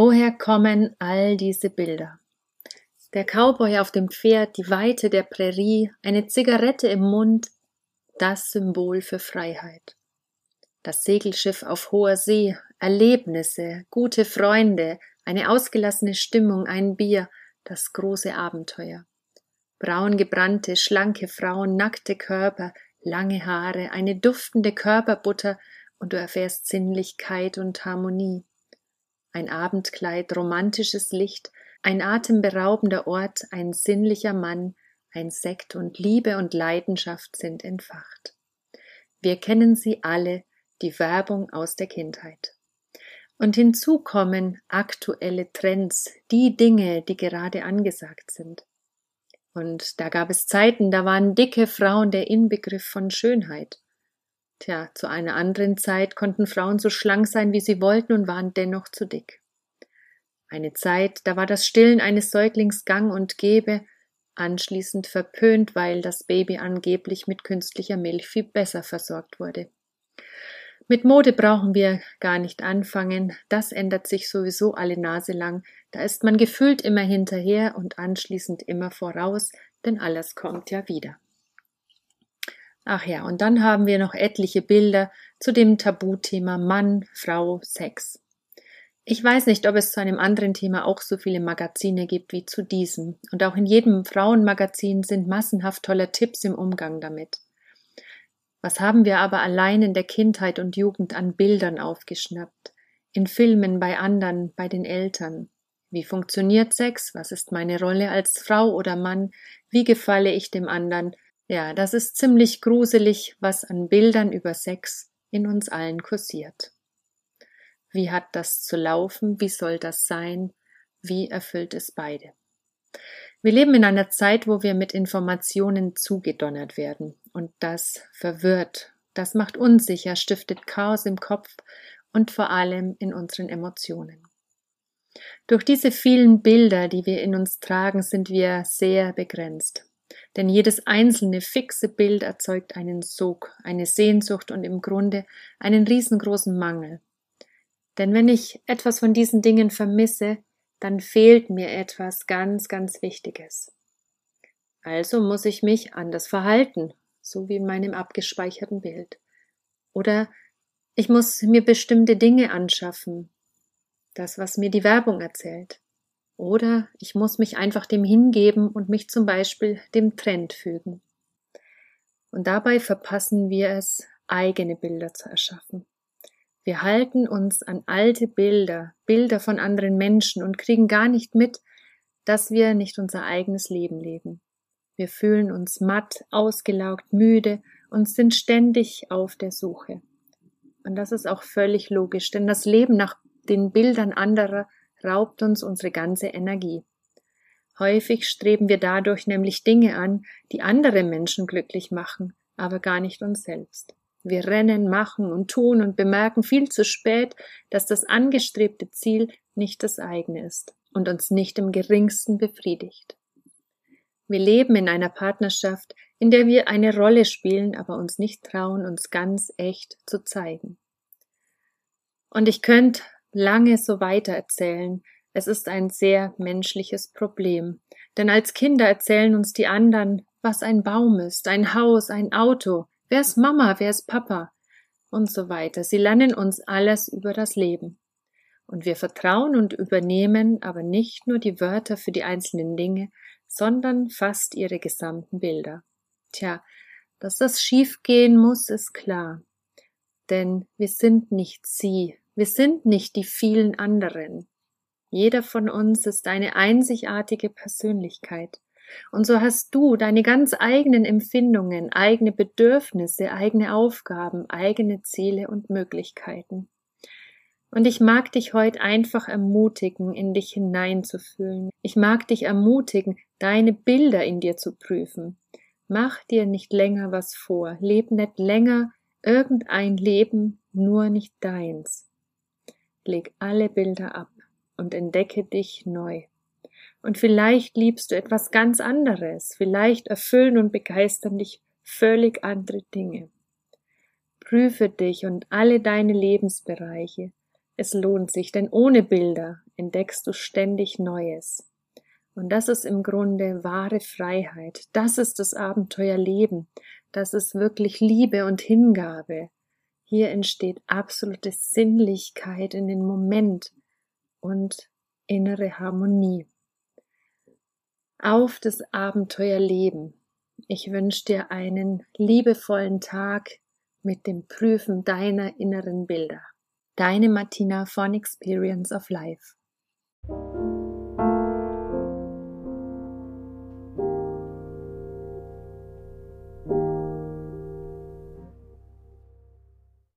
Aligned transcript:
Woher 0.00 0.30
kommen 0.30 0.94
all 1.00 1.36
diese 1.36 1.70
Bilder? 1.70 2.20
Der 3.14 3.24
Cowboy 3.24 3.80
auf 3.80 3.90
dem 3.90 4.08
Pferd, 4.08 4.56
die 4.56 4.70
Weite 4.70 5.10
der 5.10 5.24
Prärie, 5.24 5.90
eine 6.04 6.28
Zigarette 6.28 6.86
im 6.86 7.00
Mund, 7.00 7.48
das 8.16 8.52
Symbol 8.52 9.00
für 9.00 9.18
Freiheit. 9.18 9.96
Das 10.84 11.02
Segelschiff 11.02 11.64
auf 11.64 11.90
hoher 11.90 12.16
See, 12.16 12.56
Erlebnisse, 12.78 13.86
gute 13.90 14.24
Freunde, 14.24 15.00
eine 15.24 15.50
ausgelassene 15.50 16.14
Stimmung, 16.14 16.68
ein 16.68 16.94
Bier, 16.94 17.28
das 17.64 17.92
große 17.92 18.36
Abenteuer. 18.36 19.04
Braun 19.80 20.16
gebrannte, 20.16 20.76
schlanke 20.76 21.26
Frauen, 21.26 21.74
nackte 21.74 22.14
Körper, 22.14 22.72
lange 23.00 23.44
Haare, 23.44 23.90
eine 23.90 24.14
duftende 24.14 24.70
Körperbutter, 24.70 25.58
und 25.98 26.12
du 26.12 26.16
erfährst 26.16 26.68
Sinnlichkeit 26.68 27.58
und 27.58 27.84
Harmonie. 27.84 28.44
Ein 29.32 29.48
Abendkleid, 29.48 30.34
romantisches 30.36 31.12
Licht, 31.12 31.50
ein 31.82 32.02
atemberaubender 32.02 33.06
Ort, 33.06 33.42
ein 33.50 33.72
sinnlicher 33.72 34.32
Mann, 34.32 34.74
ein 35.12 35.30
Sekt 35.30 35.76
und 35.76 35.98
Liebe 35.98 36.36
und 36.36 36.54
Leidenschaft 36.54 37.36
sind 37.36 37.64
entfacht. 37.64 38.34
Wir 39.20 39.36
kennen 39.38 39.74
sie 39.74 40.02
alle, 40.02 40.44
die 40.82 40.98
Werbung 40.98 41.50
aus 41.50 41.76
der 41.76 41.86
Kindheit. 41.86 42.54
Und 43.38 43.54
hinzu 43.54 44.00
kommen 44.00 44.60
aktuelle 44.68 45.52
Trends, 45.52 46.12
die 46.30 46.56
Dinge, 46.56 47.02
die 47.02 47.16
gerade 47.16 47.64
angesagt 47.64 48.30
sind. 48.30 48.64
Und 49.54 50.00
da 50.00 50.08
gab 50.08 50.30
es 50.30 50.46
Zeiten, 50.46 50.90
da 50.90 51.04
waren 51.04 51.34
dicke 51.34 51.66
Frauen 51.66 52.10
der 52.10 52.28
Inbegriff 52.28 52.84
von 52.84 53.10
Schönheit. 53.10 53.80
Tja, 54.58 54.90
zu 54.94 55.08
einer 55.08 55.36
anderen 55.36 55.76
Zeit 55.76 56.16
konnten 56.16 56.46
Frauen 56.46 56.78
so 56.78 56.90
schlank 56.90 57.28
sein, 57.28 57.52
wie 57.52 57.60
sie 57.60 57.80
wollten 57.80 58.12
und 58.12 58.26
waren 58.26 58.54
dennoch 58.54 58.88
zu 58.88 59.06
dick. 59.06 59.40
Eine 60.48 60.72
Zeit, 60.72 61.20
da 61.24 61.36
war 61.36 61.46
das 61.46 61.66
Stillen 61.66 62.00
eines 62.00 62.30
Säuglings 62.30 62.84
gang 62.84 63.12
und 63.12 63.38
gäbe, 63.38 63.82
anschließend 64.34 65.06
verpönt, 65.06 65.74
weil 65.74 66.00
das 66.00 66.24
Baby 66.24 66.58
angeblich 66.58 67.26
mit 67.26 67.44
künstlicher 67.44 67.96
Milch 67.96 68.26
viel 68.26 68.44
besser 68.44 68.82
versorgt 68.82 69.38
wurde. 69.38 69.68
Mit 70.88 71.04
Mode 71.04 71.34
brauchen 71.34 71.74
wir 71.74 72.00
gar 72.18 72.38
nicht 72.38 72.62
anfangen, 72.62 73.36
das 73.50 73.72
ändert 73.72 74.06
sich 74.06 74.30
sowieso 74.30 74.72
alle 74.72 74.98
Nase 74.98 75.32
lang, 75.32 75.62
da 75.90 76.02
ist 76.02 76.24
man 76.24 76.38
gefühlt 76.38 76.80
immer 76.80 77.02
hinterher 77.02 77.74
und 77.76 77.98
anschließend 77.98 78.62
immer 78.62 78.90
voraus, 78.90 79.52
denn 79.84 80.00
alles 80.00 80.34
kommt 80.34 80.70
ja 80.70 80.88
wieder. 80.88 81.18
Ach 82.90 83.04
ja, 83.04 83.26
und 83.26 83.42
dann 83.42 83.62
haben 83.62 83.86
wir 83.86 83.98
noch 83.98 84.14
etliche 84.14 84.62
Bilder 84.62 85.12
zu 85.40 85.52
dem 85.52 85.76
Tabuthema 85.76 86.56
Mann, 86.56 87.04
Frau, 87.12 87.60
Sex. 87.62 88.18
Ich 89.04 89.22
weiß 89.22 89.44
nicht, 89.44 89.68
ob 89.68 89.76
es 89.76 89.92
zu 89.92 90.00
einem 90.00 90.18
anderen 90.18 90.54
Thema 90.54 90.86
auch 90.86 91.02
so 91.02 91.18
viele 91.18 91.40
Magazine 91.40 92.06
gibt 92.06 92.32
wie 92.32 92.46
zu 92.46 92.62
diesem, 92.62 93.18
und 93.30 93.44
auch 93.44 93.56
in 93.56 93.66
jedem 93.66 94.06
Frauenmagazin 94.06 95.02
sind 95.02 95.28
massenhaft 95.28 95.82
tolle 95.82 96.12
Tipps 96.12 96.44
im 96.44 96.54
Umgang 96.54 96.98
damit. 96.98 97.36
Was 98.62 98.80
haben 98.80 99.04
wir 99.04 99.18
aber 99.18 99.42
allein 99.42 99.82
in 99.82 99.92
der 99.92 100.04
Kindheit 100.04 100.58
und 100.58 100.74
Jugend 100.74 101.14
an 101.14 101.36
Bildern 101.36 101.78
aufgeschnappt? 101.78 102.72
In 103.12 103.26
Filmen, 103.26 103.80
bei 103.80 103.98
anderen, 103.98 104.54
bei 104.56 104.66
den 104.66 104.86
Eltern. 104.86 105.50
Wie 105.90 106.04
funktioniert 106.04 106.72
Sex? 106.72 107.14
Was 107.14 107.32
ist 107.32 107.52
meine 107.52 107.78
Rolle 107.78 108.10
als 108.10 108.38
Frau 108.38 108.72
oder 108.72 108.96
Mann? 108.96 109.32
Wie 109.68 109.84
gefalle 109.84 110.32
ich 110.32 110.50
dem 110.50 110.68
anderen? 110.68 111.14
Ja, 111.48 111.72
das 111.72 111.94
ist 111.94 112.16
ziemlich 112.16 112.60
gruselig, 112.60 113.34
was 113.40 113.64
an 113.64 113.88
Bildern 113.88 114.32
über 114.32 114.52
Sex 114.52 115.10
in 115.30 115.46
uns 115.46 115.70
allen 115.70 116.02
kursiert. 116.02 116.72
Wie 117.90 118.10
hat 118.10 118.26
das 118.32 118.62
zu 118.62 118.76
laufen? 118.76 119.40
Wie 119.40 119.48
soll 119.48 119.78
das 119.78 120.06
sein? 120.06 120.52
Wie 121.00 121.28
erfüllt 121.28 121.72
es 121.72 121.90
beide? 121.90 122.34
Wir 123.40 123.52
leben 123.52 123.74
in 123.74 123.84
einer 123.84 124.10
Zeit, 124.10 124.46
wo 124.46 124.62
wir 124.62 124.74
mit 124.74 124.92
Informationen 124.92 125.96
zugedonnert 125.96 126.76
werden. 126.76 127.14
Und 127.32 127.52
das 127.60 128.02
verwirrt, 128.12 128.92
das 129.14 129.34
macht 129.34 129.56
unsicher, 129.56 130.16
stiftet 130.16 130.66
Chaos 130.66 131.06
im 131.06 131.16
Kopf 131.16 131.48
und 132.12 132.30
vor 132.30 132.50
allem 132.50 132.94
in 132.98 133.14
unseren 133.14 133.48
Emotionen. 133.48 134.22
Durch 135.46 135.64
diese 135.64 135.92
vielen 135.92 136.42
Bilder, 136.42 136.88
die 136.88 137.06
wir 137.06 137.22
in 137.22 137.34
uns 137.34 137.58
tragen, 137.58 138.02
sind 138.02 138.28
wir 138.28 138.64
sehr 138.66 139.14
begrenzt. 139.14 139.87
Denn 140.36 140.48
jedes 140.48 140.86
einzelne 140.86 141.40
fixe 141.40 141.88
Bild 141.88 142.22
erzeugt 142.22 142.76
einen 142.76 143.02
Sog, 143.02 143.54
eine 143.64 143.86
Sehnsucht 143.86 144.50
und 144.50 144.64
im 144.64 144.80
Grunde 144.80 145.24
einen 145.58 145.86
riesengroßen 145.86 146.56
Mangel. 146.56 147.00
Denn 147.96 148.14
wenn 148.14 148.28
ich 148.28 148.62
etwas 148.66 149.00
von 149.00 149.12
diesen 149.12 149.42
Dingen 149.42 149.70
vermisse, 149.70 150.38
dann 150.80 151.00
fehlt 151.00 151.50
mir 151.50 151.70
etwas 151.70 152.26
ganz, 152.26 152.68
ganz 152.68 153.02
Wichtiges. 153.02 153.72
Also 154.82 155.20
muss 155.20 155.44
ich 155.44 155.62
mich 155.62 155.94
anders 155.94 156.28
verhalten, 156.28 156.94
so 157.20 157.48
wie 157.48 157.56
in 157.56 157.66
meinem 157.66 157.94
abgespeicherten 157.94 158.80
Bild. 158.80 159.18
Oder 159.92 160.30
ich 160.94 161.08
muss 161.08 161.42
mir 161.42 161.64
bestimmte 161.64 162.16
Dinge 162.16 162.52
anschaffen, 162.52 163.30
das, 164.14 164.38
was 164.38 164.56
mir 164.56 164.70
die 164.70 164.84
Werbung 164.84 165.20
erzählt. 165.20 165.80
Oder 166.38 166.86
ich 167.00 167.16
muss 167.16 167.38
mich 167.38 167.58
einfach 167.58 167.84
dem 167.84 168.04
hingeben 168.04 168.68
und 168.68 168.88
mich 168.88 169.10
zum 169.10 169.26
Beispiel 169.26 169.80
dem 169.92 170.16
Trend 170.16 170.52
fügen. 170.52 171.02
Und 172.30 172.46
dabei 172.46 172.78
verpassen 172.78 173.50
wir 173.50 173.70
es, 173.70 174.06
eigene 174.28 174.76
Bilder 174.76 175.12
zu 175.12 175.28
erschaffen. 175.28 175.84
Wir 176.62 176.82
halten 176.82 177.26
uns 177.26 177.64
an 177.64 177.82
alte 177.86 178.28
Bilder, 178.28 178.94
Bilder 179.04 179.40
von 179.40 179.58
anderen 179.58 179.96
Menschen 179.96 180.44
und 180.44 180.58
kriegen 180.58 180.86
gar 180.86 181.08
nicht 181.08 181.34
mit, 181.34 181.60
dass 182.24 182.52
wir 182.52 182.74
nicht 182.74 183.00
unser 183.00 183.24
eigenes 183.24 183.68
Leben 183.68 183.98
leben. 183.98 184.40
Wir 184.94 185.08
fühlen 185.08 185.50
uns 185.50 185.80
matt, 185.80 186.24
ausgelaugt, 186.30 187.12
müde 187.12 187.62
und 187.90 188.08
sind 188.08 188.32
ständig 188.32 189.10
auf 189.10 189.34
der 189.34 189.50
Suche. 189.50 190.02
Und 190.84 190.94
das 190.94 191.10
ist 191.10 191.26
auch 191.26 191.42
völlig 191.42 191.90
logisch, 191.90 192.30
denn 192.30 192.46
das 192.46 192.64
Leben 192.64 192.96
nach 192.96 193.16
den 193.48 193.72
Bildern 193.72 194.12
anderer 194.12 194.68
raubt 195.04 195.42
uns 195.42 195.62
unsere 195.62 195.90
ganze 195.90 196.28
Energie. 196.28 196.84
Häufig 197.78 198.28
streben 198.28 198.68
wir 198.68 198.78
dadurch 198.78 199.26
nämlich 199.26 199.62
Dinge 199.62 199.96
an, 199.96 200.24
die 200.50 200.62
andere 200.62 201.04
Menschen 201.04 201.46
glücklich 201.46 201.90
machen, 201.90 202.34
aber 202.56 202.80
gar 202.80 203.00
nicht 203.00 203.22
uns 203.22 203.42
selbst. 203.42 203.94
Wir 204.24 204.46
rennen, 204.46 204.88
machen 204.88 205.32
und 205.32 205.50
tun 205.50 205.80
und 205.80 205.96
bemerken 205.96 206.42
viel 206.42 206.68
zu 206.68 206.84
spät, 206.84 207.36
dass 207.70 207.86
das 207.86 208.04
angestrebte 208.04 208.90
Ziel 208.90 209.32
nicht 209.54 209.82
das 209.82 209.98
eigene 209.98 210.44
ist 210.44 210.74
und 210.92 211.08
uns 211.08 211.30
nicht 211.30 211.58
im 211.58 211.70
geringsten 211.70 212.36
befriedigt. 212.38 213.16
Wir 214.26 214.40
leben 214.40 214.76
in 214.76 214.88
einer 214.88 215.08
Partnerschaft, 215.08 215.94
in 216.18 216.30
der 216.30 216.46
wir 216.46 216.68
eine 216.68 216.94
Rolle 216.94 217.24
spielen, 217.24 217.76
aber 217.76 217.96
uns 217.96 218.18
nicht 218.18 218.42
trauen, 218.42 218.84
uns 218.84 219.10
ganz 219.10 219.52
echt 219.56 219.96
zu 220.04 220.22
zeigen. 220.24 220.78
Und 222.28 222.48
ich 222.48 222.60
könnte 222.60 223.02
lange 223.38 223.78
so 223.78 224.00
weiter 224.00 224.32
erzählen. 224.32 225.02
Es 225.32 225.46
ist 225.46 225.68
ein 225.68 225.90
sehr 225.90 226.34
menschliches 226.38 227.12
Problem. 227.12 227.80
Denn 228.16 228.30
als 228.30 228.52
Kinder 228.52 228.86
erzählen 228.86 229.36
uns 229.36 229.52
die 229.52 229.68
anderen, 229.68 230.26
was 230.42 230.62
ein 230.62 230.82
Baum 230.82 231.20
ist, 231.20 231.46
ein 231.46 231.72
Haus, 231.74 232.10
ein 232.10 232.32
Auto, 232.32 232.86
wer 233.08 233.20
ist 233.20 233.36
Mama, 233.36 233.76
wer 233.78 233.90
ist 233.90 234.06
Papa 234.08 234.50
und 235.10 235.30
so 235.30 235.48
weiter. 235.48 235.84
Sie 235.84 235.98
lernen 235.98 236.34
uns 236.34 236.60
alles 236.60 237.08
über 237.08 237.32
das 237.32 237.54
Leben. 237.54 238.00
Und 238.66 238.84
wir 238.84 238.96
vertrauen 238.96 239.56
und 239.56 239.72
übernehmen 239.72 240.60
aber 240.62 240.82
nicht 240.82 241.26
nur 241.26 241.38
die 241.38 241.60
Wörter 241.60 241.96
für 241.96 242.12
die 242.12 242.24
einzelnen 242.24 242.76
Dinge, 242.76 243.10
sondern 243.46 244.10
fast 244.10 244.56
ihre 244.56 244.78
gesamten 244.78 245.38
Bilder. 245.38 245.84
Tja, 246.32 246.62
dass 247.20 247.38
das 247.38 247.62
schiefgehen 247.62 248.36
muss, 248.36 248.68
ist 248.68 248.92
klar. 248.92 249.42
Denn 250.28 250.66
wir 250.76 250.88
sind 250.88 251.32
nicht 251.32 251.66
sie, 251.66 252.18
wir 252.38 252.46
sind 252.46 252.86
nicht 252.86 253.16
die 253.16 253.24
vielen 253.24 253.80
anderen. 253.80 254.46
Jeder 255.10 255.42
von 255.42 255.68
uns 255.68 256.06
ist 256.06 256.28
eine 256.28 256.54
einzigartige 256.54 257.50
Persönlichkeit. 257.50 258.60
Und 259.10 259.26
so 259.26 259.40
hast 259.40 259.74
du 259.74 259.96
deine 259.96 260.22
ganz 260.22 260.54
eigenen 260.56 261.04
Empfindungen, 261.04 261.92
eigene 261.92 262.30
Bedürfnisse, 262.30 263.32
eigene 263.32 263.74
Aufgaben, 263.74 264.48
eigene 264.48 265.02
Ziele 265.02 265.48
und 265.48 265.68
Möglichkeiten. 265.68 266.68
Und 267.72 267.88
ich 267.88 267.98
mag 267.98 268.30
dich 268.30 268.54
heute 268.54 268.82
einfach 268.82 269.26
ermutigen, 269.26 270.14
in 270.14 270.32
dich 270.32 270.50
hineinzufühlen. 270.52 271.70
Ich 271.82 271.96
mag 271.96 272.28
dich 272.28 272.44
ermutigen, 272.44 273.18
deine 273.40 273.72
Bilder 273.72 274.24
in 274.24 274.38
dir 274.38 274.56
zu 274.56 274.76
prüfen. 274.76 275.40
Mach 275.88 276.22
dir 276.22 276.46
nicht 276.46 276.72
länger 276.72 277.10
was 277.10 277.34
vor. 277.34 277.76
Leb 277.80 278.12
nicht 278.12 278.38
länger 278.38 278.92
irgendein 279.24 279.96
Leben, 279.96 280.62
nur 280.72 281.10
nicht 281.10 281.34
deins. 281.40 282.07
Leg 283.08 283.32
alle 283.38 283.68
Bilder 283.68 284.14
ab 284.14 284.30
und 284.76 284.94
entdecke 284.94 285.42
dich 285.42 285.86
neu. 285.86 286.24
Und 287.02 287.16
vielleicht 287.16 287.76
liebst 287.76 288.10
du 288.10 288.16
etwas 288.16 288.50
ganz 288.50 288.80
anderes, 288.80 289.54
vielleicht 289.56 290.08
erfüllen 290.08 290.58
und 290.58 290.72
begeistern 290.72 291.38
dich 291.38 291.62
völlig 291.82 292.44
andere 292.44 292.82
Dinge. 292.94 293.30
Prüfe 294.40 294.90
dich 294.90 295.24
und 295.24 295.46
alle 295.50 295.80
deine 295.80 296.12
Lebensbereiche, 296.12 297.32
Es 297.76 297.94
lohnt 297.94 298.30
sich, 298.30 298.52
denn 298.52 298.68
ohne 298.68 299.02
Bilder 299.02 299.60
entdeckst 299.76 300.26
du 300.26 300.32
ständig 300.32 300.98
Neues. 300.98 301.66
Und 302.34 302.50
das 302.50 302.68
ist 302.68 302.84
im 302.84 303.02
Grunde 303.02 303.64
wahre 303.64 304.00
Freiheit. 304.00 304.84
Das 304.92 305.16
ist 305.16 305.38
das 305.38 305.54
Abenteuerleben. 305.54 306.66
Das 307.12 307.34
ist 307.34 307.54
wirklich 307.54 308.00
Liebe 308.00 308.44
und 308.44 308.60
Hingabe. 308.60 309.48
Hier 310.10 310.30
entsteht 310.30 310.80
absolute 310.86 311.52
Sinnlichkeit 311.52 312.72
in 312.72 312.86
den 312.86 313.04
Moment 313.04 313.74
und 314.40 314.88
innere 315.26 315.78
Harmonie. 315.78 316.46
Auf 318.18 318.58
das 318.58 318.80
Abenteuerleben. 318.90 320.14
Ich 320.66 320.90
wünsche 320.90 321.26
dir 321.26 321.50
einen 321.50 322.06
liebevollen 322.16 323.02
Tag 323.02 323.50
mit 324.02 324.26
dem 324.26 324.46
Prüfen 324.46 325.04
deiner 325.04 325.60
inneren 325.60 326.06
Bilder. 326.06 326.40
Deine 326.96 327.28
Martina 327.28 327.84
von 327.84 328.14
Experience 328.14 328.92
of 328.92 329.10
Life. 329.10 329.56